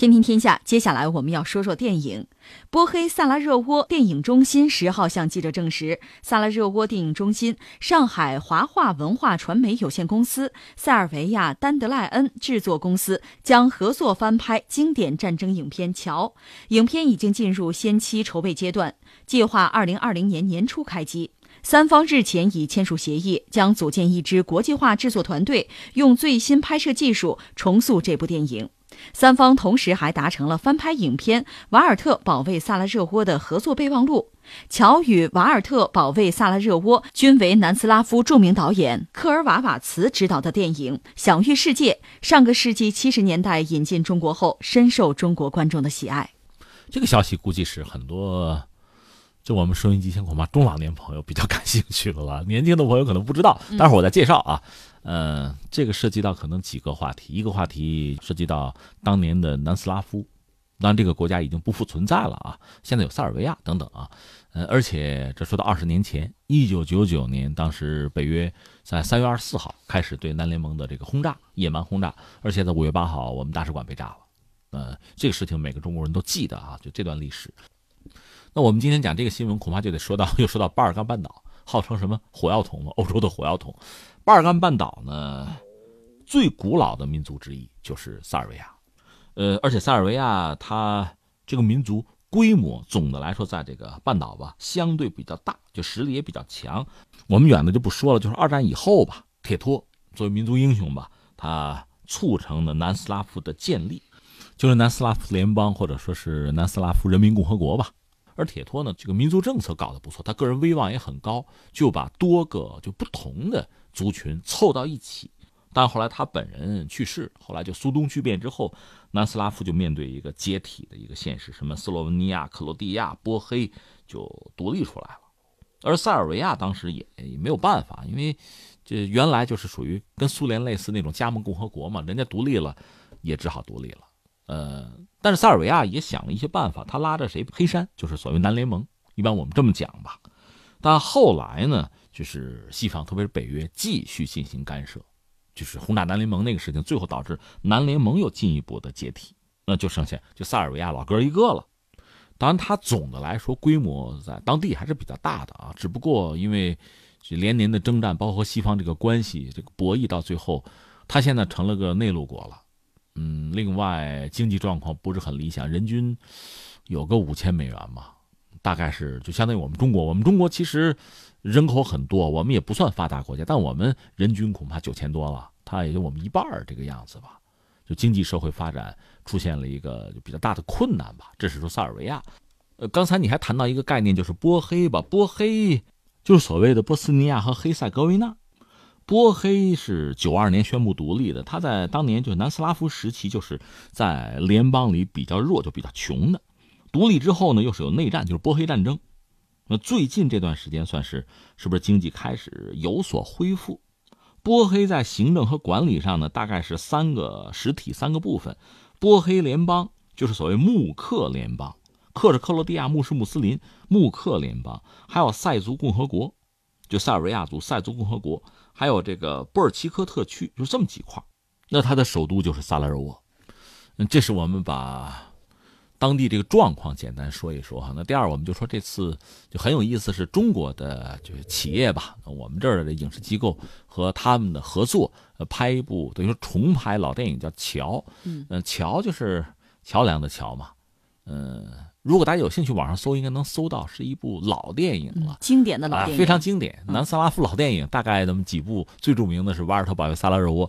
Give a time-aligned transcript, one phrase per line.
[0.00, 2.26] 天听天下，接下来我们要说说电影。
[2.70, 16.32] 波黑萨拉热窝电影中心十号向记者证实，萨拉热窝电影中心、上海华化文化传媒有限公司、塞尔维亚丹德赖恩制作公司将合作翻拍经典战争影片《桥》。
[16.68, 18.94] 影片已经进入先期筹备阶段，
[19.26, 21.32] 计划二零二零年年初开机。
[21.62, 28.70] 三方日前已签署协议，将组建一支国际化制作团队，用最新拍摄技术重塑这部电影。
[29.12, 34.30] 三方同时还达成了翻拍影片《瓦尔特保卫萨拉热窝》的合作备忘录。
[34.68, 42.00] 乔与瓦尔特保卫萨拉热窝均为南斯拉夫著名导演科尔瓦瓦茨执导的电影，享誉世界。
[42.20, 46.30] 上个世纪七十年代引进中国后，深受中国观众的喜爱。
[46.90, 48.64] 这个消息估计是很多，
[49.42, 53.60] 就我们收音机前恐怕中老年朋友比较感兴趣的了， 年轻的朋友可能不知道。
[53.78, 54.62] 待会儿我再介绍啊。
[55.02, 60.26] 呃，这个涉及到可能几个话题，一个话题涉及到当年的南斯拉夫，
[60.78, 64.10] 当然这个国家已经不复存在了啊，现在有塞尔维亚等等啊，
[64.52, 74.16] 呃，而且这说到二十年前，一九九九年，当时北约在三月二十四号开始对南联盟的这个轰炸，野蛮轰炸，而且在五月八号，我们大使馆被炸了，
[74.72, 77.50] 呃，这个事情每个中国人都记得啊，就这段历史。
[78.52, 83.74] 那我们今天讲这个新闻，恐怕就得说到 又说到巴尔干半岛，号称什么火药桶嘛，欧洲的火药桶。
[84.24, 85.56] 巴尔干半岛呢，
[86.26, 88.70] 最古老的民族之一就是塞尔维亚，
[89.34, 91.08] 呃，而且塞尔维亚它
[91.46, 96.84] 这个民族规模总的来说，在这个半岛吧，相对比较大，就实力也比较强。
[97.28, 104.02] 我们远的就不说了，就是二战以后吧，铁托作为民族英雄吧，他促成了南斯拉夫的建立，
[104.56, 107.90] 就是南斯拉夫联邦或者说是南斯拉夫人民共和国吧。
[108.40, 113.68] 而铁托呢，这个民族政策搞得不错，他个人威望也很高，就把多个就不同的。
[113.92, 115.28] 族群凑到一起，
[115.72, 118.72] 但后来他本人去世，后来就苏东剧变之后，
[119.10, 123.70] 南斯拉夫就面对一个解体的一个现实，什么斯洛文尼亚、克罗地亚、波黑
[124.06, 125.20] 就独立出来了，
[125.82, 128.34] 而塞尔维亚当时也也没有办法，因为
[128.84, 132.74] 这原来就是属于跟苏联类似那种加盟共和国嘛，人家独立了，
[133.22, 134.02] 也只好独立了。
[134.46, 134.88] 呃，
[135.22, 137.46] 但是塞尔维亚也想了一些办法，他拉着谁？
[137.52, 140.18] 黑山，就是所谓南联盟，一般我们这么讲吧。
[140.80, 141.88] 但后来呢？
[142.12, 145.00] 就是西方，特别是北约继续进行干涉，
[145.54, 149.32] 就是轰炸南联盟那个事情，最后导致南联盟又进一步的解体，
[149.64, 151.64] 那就剩下就塞尔维亚老哥一个了。
[152.36, 156.76] 当然，它总的来说规模在当地还是比较大的啊，只不过因为
[157.28, 160.64] 连年的征战，包括西方这个关系这个博弈，到最后，
[161.06, 162.60] 它现在成了个内陆国了。
[163.20, 166.16] 嗯，另外经济状况不是很理想，人均
[166.86, 168.16] 有个五千美元吧，
[168.62, 170.96] 大概是就相当于我们中国，我们中国其实。
[171.42, 177.40] 人口很多，我们也不算发达国家，但我们人均恐怕九千多了，它也就我们一半这个样子吧。
[177.88, 178.94] 就经济社会发展
[179.24, 181.32] 出现了一个比较大的困难吧。
[181.38, 182.22] 这是说塞尔维亚。
[182.76, 185.00] 呃，刚才你还谈到一个概念，就是波黑吧？
[185.00, 185.82] 波黑
[186.22, 188.36] 就是所谓的波斯尼亚和黑塞哥维那。
[189.10, 193.60] 波黑是九二年宣布独立的，他在当年就是南斯拉夫时期，就是
[193.90, 196.40] 在联邦里比较弱，就比较穷的。
[196.92, 199.00] 独立之后呢，又是有内战，就是波黑战争。
[199.66, 201.26] 那最近这段时间算是
[201.56, 203.80] 是不是经济开始有所恢复？
[204.44, 208.56] 波黑在行政和管理上呢，大概是三个实体、三个部分。
[209.00, 211.74] 波黑联邦就是所谓穆克联邦，
[212.14, 214.80] 克是克罗地亚，穆是穆斯林，穆克联邦。
[215.08, 216.32] 还有塞族共和国，
[216.90, 218.42] 就塞尔维亚族塞族共和国，
[218.74, 221.22] 还有这个波尔奇科特区，就这么几块。
[221.70, 223.18] 那它的首都就是萨拉热窝。
[223.96, 225.26] 嗯，这是我们把。
[226.00, 229.14] 当地这个状况简单说一说哈，那第二我们就说这次
[229.50, 239.44] 就很有意思，是中国的就是企业吧，我们这儿的影视机构和他们的合作，呃，拍一部等于说重拍老电影叫《桥》，嗯，桥就是
[239.82, 240.70] 桥梁的桥嘛，
[241.26, 241.70] 嗯，
[242.02, 250.66] 如果大家有兴趣网上搜，应该能搜到，是一部老电影了，经典的老电影，非常经典，南斯拉夫老电影，大概那么几部，最著名的是《瓦尔特保卫萨拉热窝》。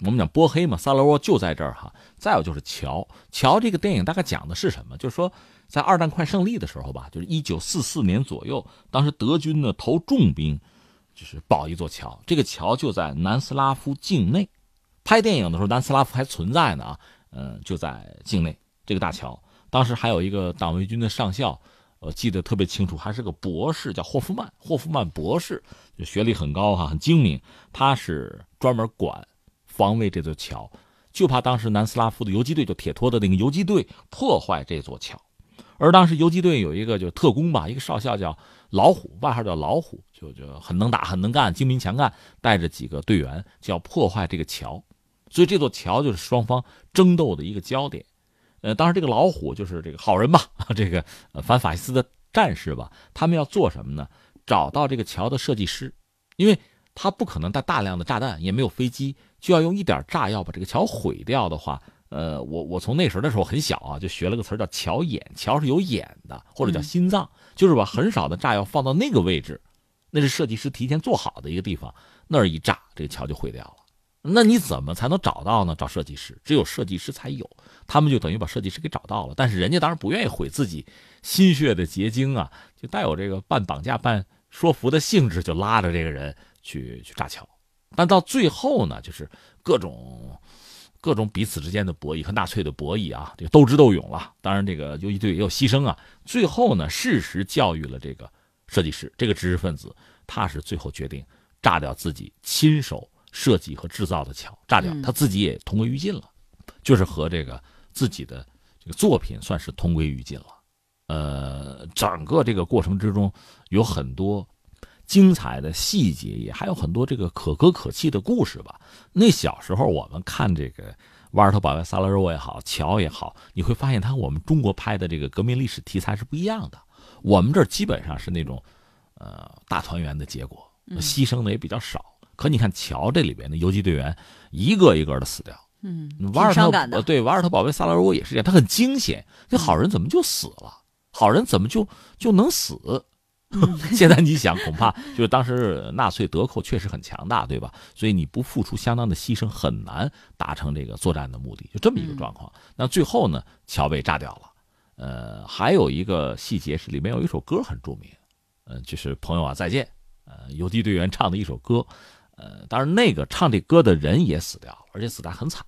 [0.00, 1.92] 我们讲波黑嘛，萨拉热窝就在这儿哈。
[2.16, 4.96] 再有就是桥，桥这个电影大概讲的是什么？
[4.98, 5.32] 就是说，
[5.66, 10.60] 在二战快胜利的时候吧，就是一九四四年左右，当时德军呢投重兵，
[11.14, 12.20] 就是保一座桥。
[12.26, 14.46] 这个桥就在南斯拉夫境内。
[15.04, 18.54] 拍电影的时候，南斯拉夫还存在呢啊，嗯，就在境内
[18.84, 19.42] 这个大桥。
[19.70, 21.58] 当时还有一个党卫军的上校，
[22.00, 24.52] 我记得特别清楚，还是个博士，叫霍夫曼。
[24.58, 25.62] 霍夫曼博士
[25.96, 27.40] 就学历很高哈，很精明，
[27.72, 29.26] 他是专门管。
[29.66, 30.70] 防卫这座桥，
[31.12, 35.18] 就怕当时南斯拉夫的游击队，就铁托的那个游击队破坏这座桥。
[35.78, 38.36] 而当时游击队有一个就特工吧，一个少校叫
[38.68, 42.12] 老虎，外号叫老虎，就就很能打，很能干，精明强干，
[42.42, 44.82] 带着几个队员就要破坏这个桥。
[45.30, 46.62] 所以这座桥就是双方
[46.92, 48.04] 争斗的一个焦点。
[48.60, 50.42] 呃，当时这个老虎就是这个好人吧，
[50.76, 51.04] 这个
[51.42, 54.08] 反法西斯的战士吧，他们要做什么呢？
[54.46, 55.94] 找到这个桥的设计师，
[56.36, 56.58] 因为
[56.94, 69.60] 他不可能带大量的炸弹，也没有飞机，就要用一点炸药把这个桥毁掉的话，呃，我我从那时候的时候很小啊，就学了个词叫桥眼，桥是有眼的，或者叫心脏，就是把很少的炸药放到那个位置，
[70.10, 71.94] 那是设计师提前做好的一个地方，
[72.26, 73.76] 那儿一炸，这个桥就毁掉了。
[74.22, 75.74] 那你怎么才能找到呢？
[75.74, 77.48] 找设计师，只有设计师才有。
[77.86, 80.84] 他们就等于把设计师给找到了，但是人家当然不愿意毁自己
[81.22, 87.48] 心血的结晶啊，就带有这个半绑架半说服的性质，就拉着这个人去去炸桥。
[87.96, 89.28] 但到最后呢，就是
[89.62, 90.38] 各种
[91.00, 94.34] 各种彼此之间的博弈和纳粹的博弈啊，这个斗智斗勇了。
[94.42, 95.98] 当然，这个游击队也有牺牲啊。
[96.26, 98.30] 最后呢，事实教育了这个
[98.68, 99.96] 设计师，这个知识分子，
[100.26, 101.24] 他是最后决定
[101.62, 103.09] 炸掉自己亲手。
[103.32, 106.22] 设计和制造的桥炸掉，他自己也同归于尽了，
[106.82, 107.62] 就是和这个
[107.92, 108.46] 自己的
[108.78, 110.46] 这个作品算是同归于尽了。
[111.06, 113.32] 呃，整个这个过程之中
[113.70, 114.46] 有很多
[115.06, 118.80] 精彩的细节，也还有很多这个可歌可泣的故事吧。
[119.12, 120.94] 那小时候我们看这个
[121.32, 126.80] 瓦尔特保卫萨拉热窝也好，桥也好，你会发现它和我们中国拍的这个革命历史题材是不一样的。
[127.22, 128.62] 我们这儿基本上是那种
[129.14, 130.64] 呃大团圆的结果，
[130.98, 132.04] 牺牲的也比较少。
[132.40, 134.16] 可你看，桥这里边的游击队员
[134.50, 140.72] 一个一个的死掉，嗯，瓦尔特对瓦尔特保卫萨拉热窝也是这样，他很惊险，这好人怎么就死了？
[141.12, 143.04] 好人怎么就就能死？
[143.92, 147.70] 现在你想，恐怕就是当时纳粹德寇确实很强大，对吧？
[147.94, 152.50] 所以你不付出相当的牺牲，很难达成这个作战的目的，就这么一个状况。
[152.74, 154.50] 那最后呢，桥被炸掉了。
[154.96, 158.10] 呃，还有一个细节是里面有一首歌很著名，
[158.64, 159.86] 呃，就是朋友啊再见，
[160.24, 161.84] 呃，游击队员唱的一首歌。
[162.40, 165.62] 呃，当然，那个唱这歌的人也死掉了，而且死得很惨，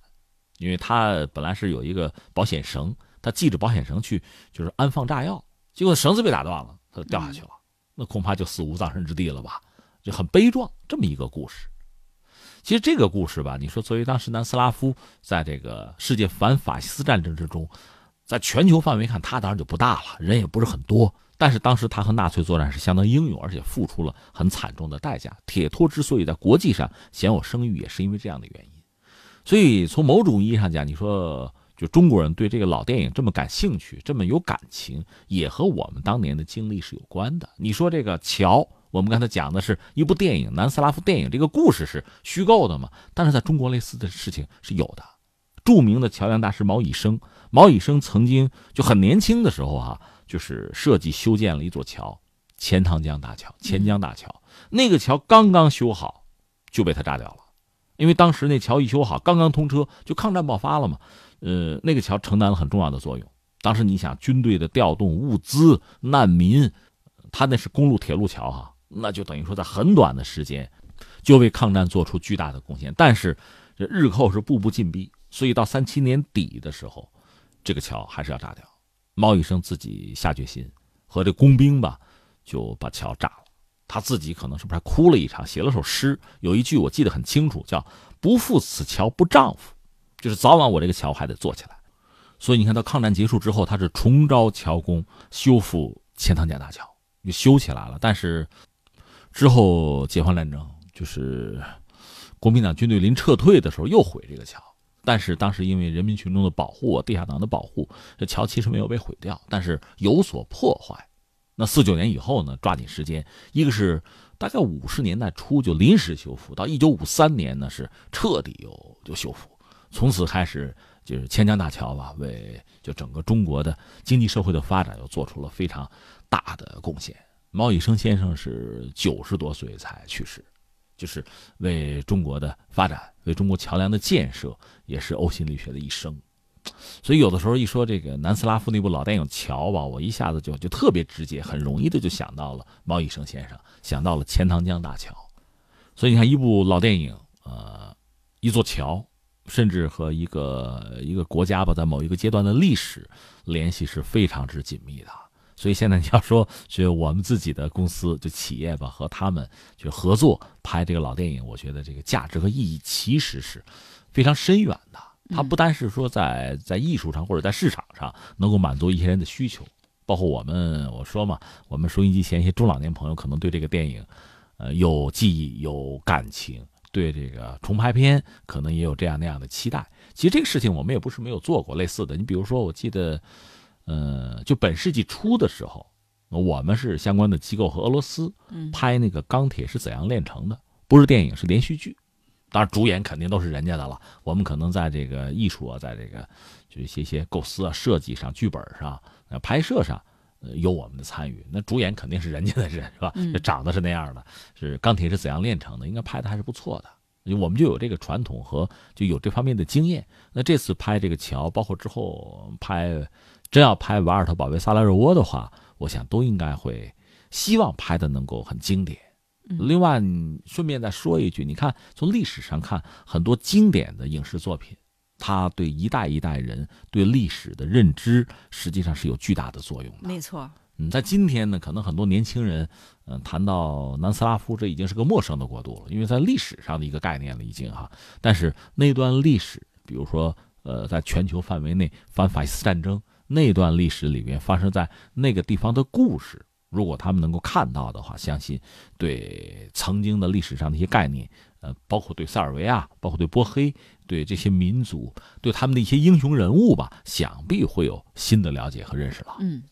[0.57, 4.19] 因为他本来是有一个保险绳，他系着保险绳去
[4.51, 7.49] 就是安放炸药，结果绳子被打断了，他就掉下去了，
[7.93, 9.61] 那恐怕就死无葬身之地了吧，
[10.01, 11.67] 就很悲壮这么一个故事。
[12.63, 17.69] 其实这个故事吧，你说作为当时南斯拉夫在这个世界反法西斯战争之中，
[18.25, 21.13] 在全球范围看，他当然就不大了，人也不是很多。
[21.43, 25.37] 但是当时他和纳粹作战是相当英勇，而且付出了很惨重的代价。
[25.45, 28.71] 铁托之所以在国际上享有声誉，也是因为这样的原因。
[29.43, 37.49] 所以从某种意义上讲，你说就中国人对这个老电影这么感兴趣，这么有感情，也和我们当年的经历是有关的。
[37.57, 42.89] 你说这个桥，我们刚才讲的是一部电影，南斯拉夫电影，这个故事是虚构的嘛？
[43.13, 45.03] 但是在中国类似的事情是有的。
[45.65, 47.19] 著名的桥梁大师毛以生，
[47.53, 50.01] 毛以生曾经就很年轻的时候啊。
[50.25, 52.19] 就是设计修建了一座桥，
[52.57, 53.53] 钱塘江大桥。
[53.59, 54.41] 钱江大桥
[54.71, 56.23] 那个桥刚刚修好，
[56.71, 57.37] 就被他炸掉了。
[57.97, 60.97] 因为当时那桥一修好，刚刚通车，就抗战爆发了嘛。
[61.41, 63.27] 呃，那个桥承担了很重要的作用。
[63.61, 66.71] 当时你想，军队的调动、物资、难民，
[67.31, 70.71] 他那是公路铁路桥哈，那就等于说在很短的时间，
[71.21, 72.91] 就为抗战做出巨大的贡献。
[72.97, 73.37] 但是
[73.75, 77.07] 这日寇是步步进逼，所以到三七年底的时候，
[77.63, 78.63] 这个桥还是要炸掉。
[79.15, 80.69] 毛以生自己下决心，
[81.05, 81.99] 和这工兵吧，
[82.43, 83.43] 就把桥炸了。
[83.87, 87.85] 他自己可能是不是还哭了一场，写了首诗，有一句我记得很清楚，叫
[88.19, 89.73] “不负此桥不丈夫”，
[90.17, 91.77] 就是早晚我这个桥还得做起来。
[92.39, 96.83] 所以你看到抗战结束之后，他是重招桥工，修复钱塘江大桥，
[97.23, 97.99] 就修起来了。
[98.01, 98.47] 但是
[99.31, 101.63] 之后解放战争，就是
[102.39, 104.59] 国民党军队临撤退的时候，又毁这个桥。
[105.03, 111.07] 但是当时因为人民群众的保护，地下党的保护，这桥其实没有被毁掉，但是有所破坏。
[111.55, 114.01] 那四九年以后呢，抓紧时间，一个是
[114.37, 119.49] 大概五十年代初就临时修复，到一九五三年呢是彻底又就修复，
[119.91, 125.89] 从此开始就是钱江大桥吧，为就整个中国的经济社会的发展又做出了非常
[126.27, 127.15] 大的贡献。
[127.51, 130.43] 毛以生先生是九十多岁才去世。
[131.03, 131.21] 就是
[131.57, 136.17] 为中国的发展，为中国桥梁的建设，也是呕心沥血的一生。
[137.03, 145.13] 所以有的时候一说这个南斯拉夫那部老电影《桥》吧，我一下子就就特别直接，很容易的就想到了毛以生先生，想到了钱塘江大桥。
[145.93, 147.93] 所以你看，一部老电影，呃，
[148.39, 149.05] 一座桥，
[149.47, 153.05] 甚至和一个一个国家吧，在某一个阶段的历史
[153.43, 155.11] 联系是非常之紧密的。
[155.55, 163.63] 所以现在你要说，就我们自己的公司就企业吧，和他们就合作拍这个老电影，我觉得这个价值和意义其实是
[164.11, 164.99] 非常深远的。
[165.29, 169.65] 它不单是说在在艺术上或者在市场上能够满足一些人的需求，
[170.05, 174.05] 包括我们我说嘛，我们收音机前一些中老年朋友可能对这个电影，
[174.57, 179.89] 呃有记忆有感情，对这个重拍片可能也有这样那样的期待。
[180.13, 182.17] 其实这个事情我们也不是没有做过类似的。
[182.17, 183.19] 你比如说，我记得，
[183.85, 185.85] 呃，就本世纪初的时候，
[186.29, 188.33] 我们是相关的机构和俄罗斯
[188.71, 190.55] 拍那个《钢铁是怎样炼成的》，
[190.87, 191.95] 不是电影，是连续剧。
[192.49, 193.99] 当然，主演肯定都是人家的了。
[194.23, 196.27] 我们可能在这个艺术啊，在这个
[196.69, 199.01] 就一些些构思啊、设计上、剧本上、
[199.41, 199.99] 拍摄上，
[200.53, 201.43] 有我们的参与。
[201.51, 203.11] 那主演肯定是人家的人，是吧？
[203.41, 204.23] 长得是那样的，
[204.53, 205.87] 是钢铁是怎样炼成的？
[205.87, 207.35] 应该拍的还是不错的。
[207.35, 210.05] 我们就有这个传统和就有这方面的经验。
[210.31, 213.01] 那这次拍这个桥，包括之后拍，
[213.53, 216.91] 真要拍瓦尔特保卫萨拉热窝的话，我想都应该会
[217.29, 218.97] 希望拍的能够很经典。
[219.43, 220.01] 另外，
[220.47, 224.75] 顺便再说一句，你看从历史上看，很多经典的影视作品，
[225.19, 230.07] 它对一代一代人对历史的认知，实际上是有巨大的作用的。
[230.07, 230.49] 没错。
[230.77, 232.67] 嗯，在今天呢，可能很多年轻人，
[233.05, 237.91] 嗯，谈到南斯拉夫，这已经是个陌生的国度了，因为在历史上的一个概念了，已经哈。
[238.19, 248.59] 但是那段历史，比如说，呃，在全球范围内反法西斯战争那段历史里面发生在那个地方的故事，如果他们能够看到的话，相信
[248.97, 251.29] 对曾经的历史上的一些概念，
[251.61, 253.73] 呃，包括对塞尔维亚，包括对波黑，
[254.05, 259.37] 对这些民族，对他们的一些英雄人物吧，想必会有新的了解和认识了。
[259.39, 259.63] 嗯。